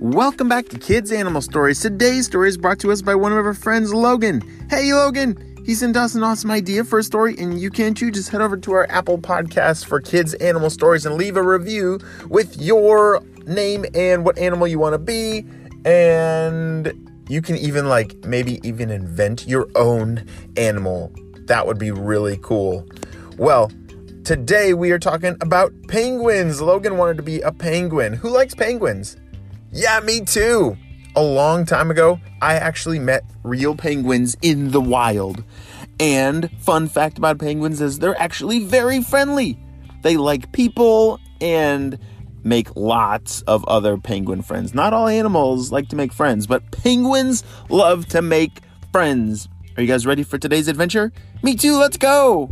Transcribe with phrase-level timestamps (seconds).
[0.00, 1.80] Welcome back to Kids Animal Stories.
[1.80, 4.40] Today's story is brought to us by one of our friends, Logan.
[4.70, 5.36] Hey, Logan!
[5.66, 8.12] He sent us an awesome idea for a story, and you can too.
[8.12, 11.98] Just head over to our Apple Podcast for Kids Animal Stories and leave a review
[12.28, 15.44] with your name and what animal you want to be.
[15.84, 20.24] And you can even, like, maybe even invent your own
[20.56, 21.12] animal.
[21.46, 22.86] That would be really cool.
[23.36, 23.72] Well,
[24.22, 26.60] today we are talking about penguins.
[26.60, 28.12] Logan wanted to be a penguin.
[28.12, 29.16] Who likes penguins?
[29.72, 30.76] Yeah, me too.
[31.14, 35.44] A long time ago, I actually met real penguins in the wild.
[36.00, 39.58] And fun fact about penguins is they're actually very friendly.
[40.02, 41.98] They like people and
[42.44, 44.74] make lots of other penguin friends.
[44.74, 48.60] Not all animals like to make friends, but penguins love to make
[48.92, 49.48] friends.
[49.76, 51.12] Are you guys ready for today's adventure?
[51.42, 52.50] Me too, let's go!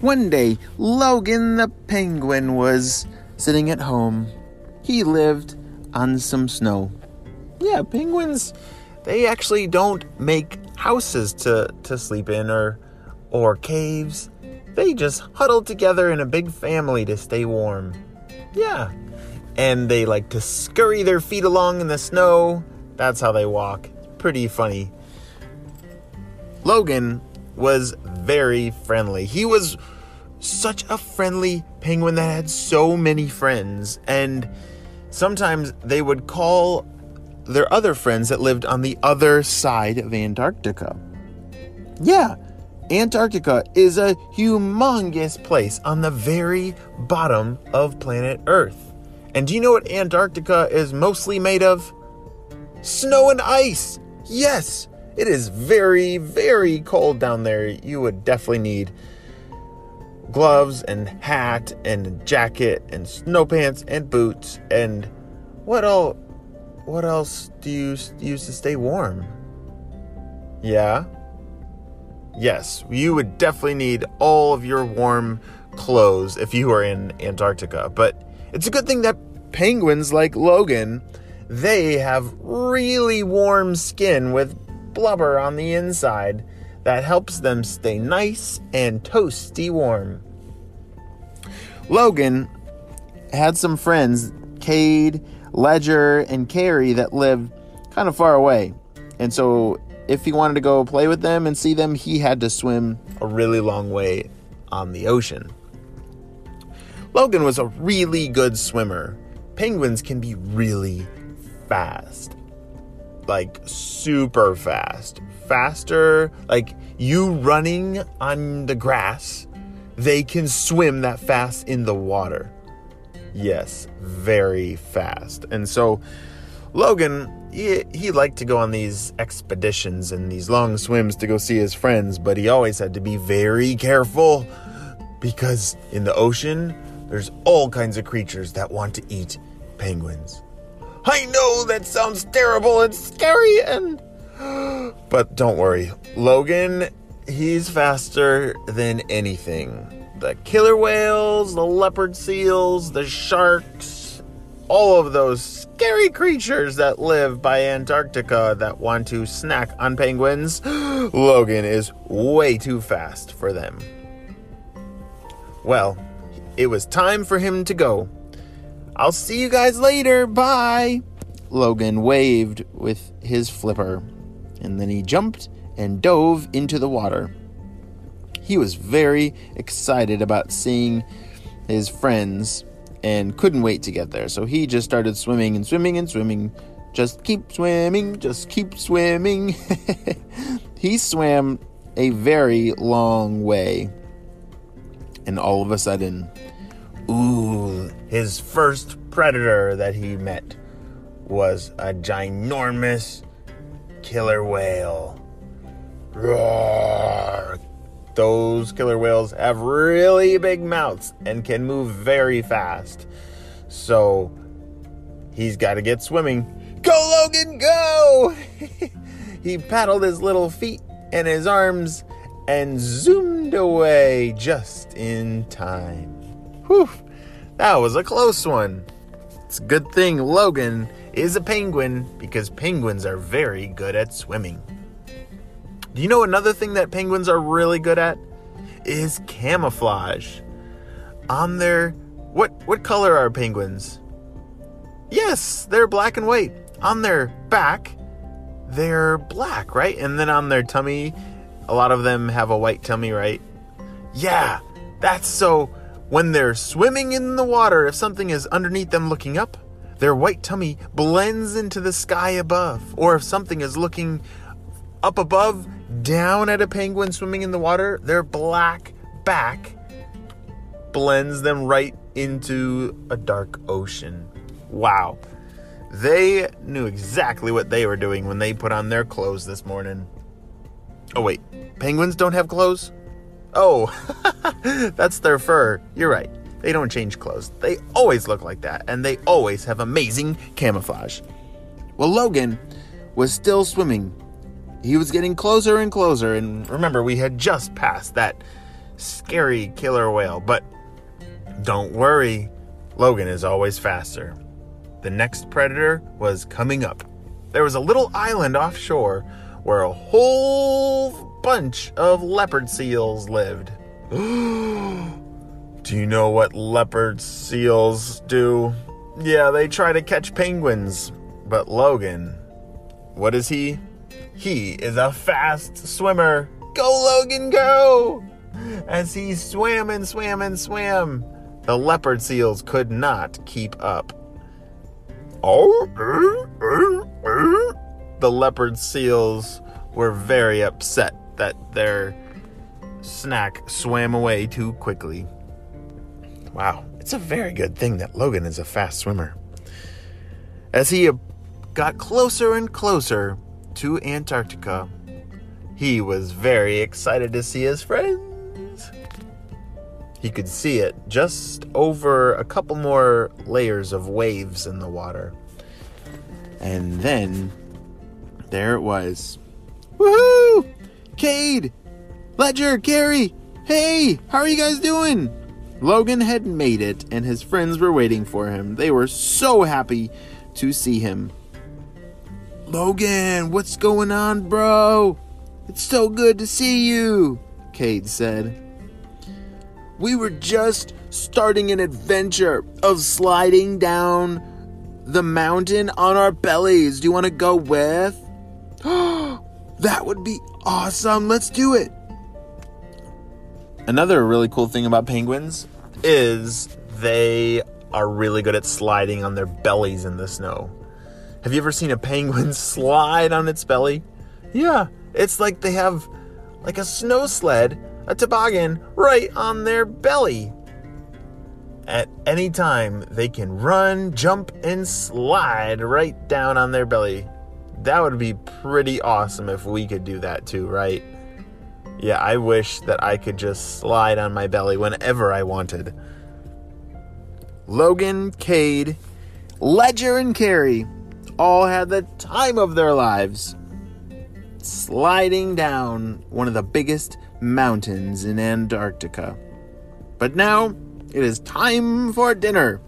[0.00, 3.06] One day, Logan the penguin was
[3.36, 4.26] sitting at home.
[4.82, 5.56] He lived
[5.92, 6.90] on some snow.
[7.60, 8.54] Yeah, penguins,
[9.04, 12.78] they actually don't make houses to, to sleep in or
[13.30, 14.30] or caves.
[14.74, 17.92] They just huddle together in a big family to stay warm.
[18.54, 18.90] Yeah.
[19.56, 22.64] And they like to scurry their feet along in the snow.
[22.96, 23.88] That's how they walk.
[24.18, 24.90] Pretty funny.
[26.64, 27.20] Logan
[27.60, 29.24] was very friendly.
[29.24, 29.76] He was
[30.40, 34.00] such a friendly penguin that had so many friends.
[34.06, 34.48] And
[35.10, 36.86] sometimes they would call
[37.44, 40.96] their other friends that lived on the other side of Antarctica.
[42.00, 42.36] Yeah,
[42.90, 48.92] Antarctica is a humongous place on the very bottom of planet Earth.
[49.34, 51.92] And do you know what Antarctica is mostly made of?
[52.82, 54.00] Snow and ice!
[54.26, 54.88] Yes!
[55.16, 57.68] It is very, very cold down there.
[57.68, 58.92] You would definitely need
[60.32, 65.08] gloves and hat and jacket and snow pants and boots and
[65.64, 66.12] what all
[66.84, 69.26] what else do you use to stay warm?
[70.62, 71.04] Yeah?
[72.36, 75.40] Yes, you would definitely need all of your warm
[75.72, 79.16] clothes if you were in Antarctica, but it's a good thing that
[79.52, 81.02] penguins like Logan,
[81.48, 84.56] they have really warm skin with
[84.94, 86.44] blubber on the inside
[86.84, 90.22] that helps them stay nice and toasty warm.
[91.88, 92.48] Logan
[93.32, 97.52] had some friends, Cade, Ledger, and Carrie, that lived
[97.90, 98.74] kind of far away.
[99.18, 99.78] And so,
[100.08, 102.98] if he wanted to go play with them and see them, he had to swim
[103.20, 104.30] a really long way
[104.72, 105.50] on the ocean.
[107.12, 109.16] Logan was a really good swimmer.
[109.56, 111.06] Penguins can be really
[111.68, 112.36] fast.
[113.26, 115.20] Like super fast.
[115.46, 119.46] Faster, like you running on the grass,
[119.96, 122.50] they can swim that fast in the water.
[123.34, 125.44] Yes, very fast.
[125.50, 126.00] And so
[126.72, 131.36] Logan, he, he liked to go on these expeditions and these long swims to go
[131.36, 134.46] see his friends, but he always had to be very careful
[135.20, 136.74] because in the ocean,
[137.08, 139.38] there's all kinds of creatures that want to eat
[139.78, 140.42] penguins.
[141.04, 144.00] I know that sounds terrible and scary and
[145.10, 145.92] but don't worry.
[146.16, 146.88] Logan,
[147.28, 150.08] he's faster than anything.
[150.18, 154.22] The killer whales, the leopard seals, the sharks,
[154.68, 160.64] all of those scary creatures that live by Antarctica that want to snack on penguins,
[160.66, 163.78] Logan is way too fast for them.
[165.64, 165.98] Well,
[166.56, 168.08] it was time for him to go.
[169.00, 170.26] I'll see you guys later.
[170.26, 171.00] Bye.
[171.48, 174.02] Logan waved with his flipper,
[174.60, 177.34] and then he jumped and dove into the water.
[178.42, 181.02] He was very excited about seeing
[181.66, 182.66] his friends
[183.02, 184.28] and couldn't wait to get there.
[184.28, 186.52] So he just started swimming and swimming and swimming.
[186.92, 189.56] Just keep swimming, just keep swimming.
[190.78, 191.58] he swam
[191.96, 193.88] a very long way.
[195.24, 196.30] And all of a sudden,
[197.10, 200.56] ooh, his first predator that he met
[201.24, 203.22] was a ginormous
[204.02, 205.20] killer whale.
[206.12, 207.58] Roar!
[208.14, 213.06] Those killer whales have really big mouths and can move very fast.
[213.68, 214.32] So
[215.32, 216.80] he's got to get swimming.
[216.82, 218.36] Go, Logan, go!
[219.42, 220.80] he paddled his little feet
[221.12, 222.04] and his arms
[222.48, 226.19] and zoomed away just in time.
[226.70, 226.88] Whew,
[227.56, 228.84] that was a close one.
[229.46, 234.62] It's a good thing Logan is a penguin because penguins are very good at swimming.
[235.92, 238.16] Do you know another thing that penguins are really good at?
[238.84, 240.40] is camouflage.
[241.28, 241.90] On their
[242.32, 243.98] what what color are penguins?
[245.10, 246.52] Yes, they're black and white.
[246.82, 247.96] On their back,
[248.68, 249.98] they're black, right?
[249.98, 251.12] And then on their tummy,
[251.68, 253.42] a lot of them have a white tummy, right?
[254.14, 254.60] Yeah,
[255.00, 255.68] that's so
[256.10, 259.56] when they're swimming in the water, if something is underneath them looking up,
[259.98, 262.82] their white tummy blends into the sky above.
[262.98, 264.20] Or if something is looking
[265.02, 265.66] up above,
[266.02, 268.92] down at a penguin swimming in the water, their black
[269.24, 269.76] back
[270.92, 274.28] blends them right into a dark ocean.
[274.68, 275.16] Wow.
[275.92, 280.06] They knew exactly what they were doing when they put on their clothes this morning.
[281.14, 281.40] Oh, wait.
[281.78, 282.92] Penguins don't have clothes?
[283.54, 283.90] Oh,
[284.96, 285.80] that's their fur.
[285.94, 286.30] You're right.
[286.60, 287.50] They don't change clothes.
[287.60, 291.20] They always look like that, and they always have amazing camouflage.
[291.96, 292.58] Well, Logan
[293.14, 294.14] was still swimming.
[294.82, 298.42] He was getting closer and closer, and remember, we had just passed that
[298.96, 300.40] scary killer whale.
[300.40, 300.64] But
[301.62, 302.48] don't worry,
[302.96, 304.36] Logan is always faster.
[305.02, 307.04] The next predator was coming up.
[307.52, 309.22] There was a little island offshore
[309.62, 313.70] where a whole bunch of leopard seals lived.
[314.10, 318.74] do you know what leopard seals do?
[319.18, 321.12] Yeah, they try to catch penguins.
[321.46, 322.38] But Logan,
[323.14, 323.78] what is he?
[324.34, 326.48] He is a fast swimmer.
[326.74, 328.24] Go, Logan, go!
[328.86, 331.24] As he swam and swam and swam,
[331.62, 334.12] the leopard seals could not keep up.
[335.42, 335.88] Oh,
[338.20, 339.60] the leopard seals
[339.94, 342.14] were very upset that their
[343.00, 345.26] snack swam away too quickly.
[346.52, 349.34] Wow, it's a very good thing that Logan is a fast swimmer.
[350.74, 351.10] As he
[351.72, 353.38] got closer and closer
[353.76, 354.86] to Antarctica,
[355.76, 358.90] he was very excited to see his friends.
[360.20, 365.32] He could see it just over a couple more layers of waves in the water.
[366.60, 367.50] And then
[368.50, 369.38] there it was.
[369.96, 370.74] Woohoo!
[371.20, 371.74] Cade!
[372.38, 372.78] Ledger!
[372.78, 373.34] Carrie!
[373.66, 374.18] Hey!
[374.28, 375.30] How are you guys doing?
[375.82, 378.74] Logan had made it, and his friends were waiting for him.
[378.76, 380.08] They were so happy
[380.54, 381.30] to see him.
[382.68, 385.18] Logan, what's going on, bro?
[385.68, 387.38] It's so good to see you,
[387.74, 388.58] Cade said.
[389.98, 397.00] We were just starting an adventure of sliding down the mountain on our bellies.
[397.00, 398.18] Do you want to go with?
[399.80, 401.28] That would be awesome.
[401.28, 401.92] Let's do it.
[403.86, 405.66] Another really cool thing about penguins
[406.02, 406.68] is
[406.98, 407.62] they
[407.92, 410.70] are really good at sliding on their bellies in the snow.
[411.42, 414.02] Have you ever seen a penguin slide on its belly?
[414.52, 416.06] Yeah, it's like they have
[416.62, 420.52] like a snow sled, a toboggan right on their belly.
[421.86, 427.26] At any time, they can run, jump, and slide right down on their belly.
[427.82, 431.02] That would be pretty awesome if we could do that too, right?
[431.98, 435.94] Yeah, I wish that I could just slide on my belly whenever I wanted.
[437.66, 438.96] Logan, Cade,
[439.60, 440.86] Ledger, and Carrie
[441.38, 443.54] all had the time of their lives
[444.58, 449.36] sliding down one of the biggest mountains in Antarctica.
[450.18, 450.74] But now
[451.12, 452.80] it is time for dinner.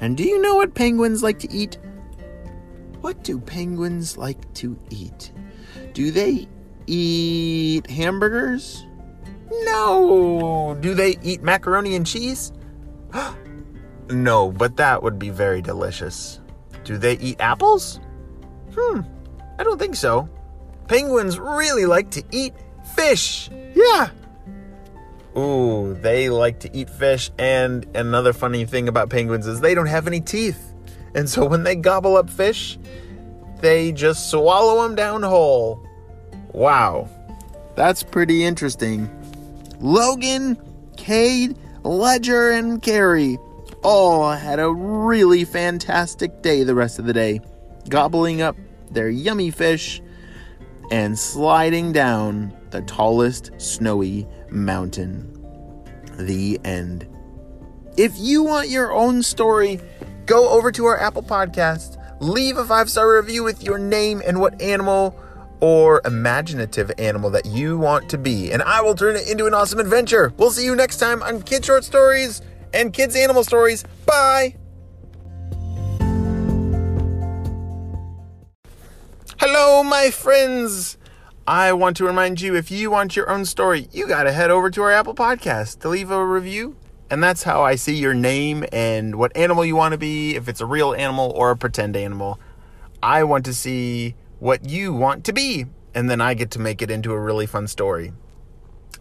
[0.00, 1.78] And do you know what penguins like to eat?
[3.06, 5.30] What do penguins like to eat?
[5.92, 6.48] Do they
[6.88, 8.84] eat hamburgers?
[9.62, 10.76] No.
[10.80, 12.52] Do they eat macaroni and cheese?
[14.10, 16.40] no, but that would be very delicious.
[16.82, 18.00] Do they eat apples?
[18.74, 19.02] Hmm,
[19.56, 20.28] I don't think so.
[20.88, 22.54] Penguins really like to eat
[22.96, 23.48] fish.
[23.76, 24.08] Yeah.
[25.38, 27.30] Ooh, they like to eat fish.
[27.38, 30.65] And another funny thing about penguins is they don't have any teeth.
[31.16, 32.78] And so when they gobble up fish,
[33.60, 35.82] they just swallow them down whole.
[36.52, 37.08] Wow.
[37.74, 39.10] That's pretty interesting.
[39.80, 40.58] Logan,
[40.96, 43.38] Cade, Ledger, and Carrie
[43.82, 47.40] all had a really fantastic day the rest of the day,
[47.88, 48.56] gobbling up
[48.90, 50.02] their yummy fish
[50.90, 55.32] and sliding down the tallest snowy mountain.
[56.18, 57.06] The end.
[57.96, 59.80] If you want your own story,
[60.26, 64.40] go over to our Apple Podcast, leave a five star review with your name and
[64.40, 65.18] what animal
[65.60, 69.54] or imaginative animal that you want to be, and I will turn it into an
[69.54, 70.32] awesome adventure.
[70.36, 72.42] We'll see you next time on Kid Short Stories
[72.74, 73.84] and Kids Animal Stories.
[74.04, 74.56] Bye.
[79.38, 80.98] Hello, my friends.
[81.46, 84.50] I want to remind you if you want your own story, you got to head
[84.50, 86.76] over to our Apple Podcast to leave a review.
[87.08, 90.48] And that's how I see your name and what animal you want to be, if
[90.48, 92.40] it's a real animal or a pretend animal.
[93.02, 96.82] I want to see what you want to be, and then I get to make
[96.82, 98.12] it into a really fun story.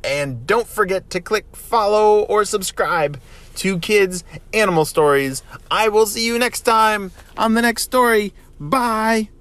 [0.04, 3.20] And don't forget to click follow or subscribe
[3.56, 5.42] to Kids Animal Stories.
[5.72, 8.34] I will see you next time on the next story.
[8.60, 9.35] Bye.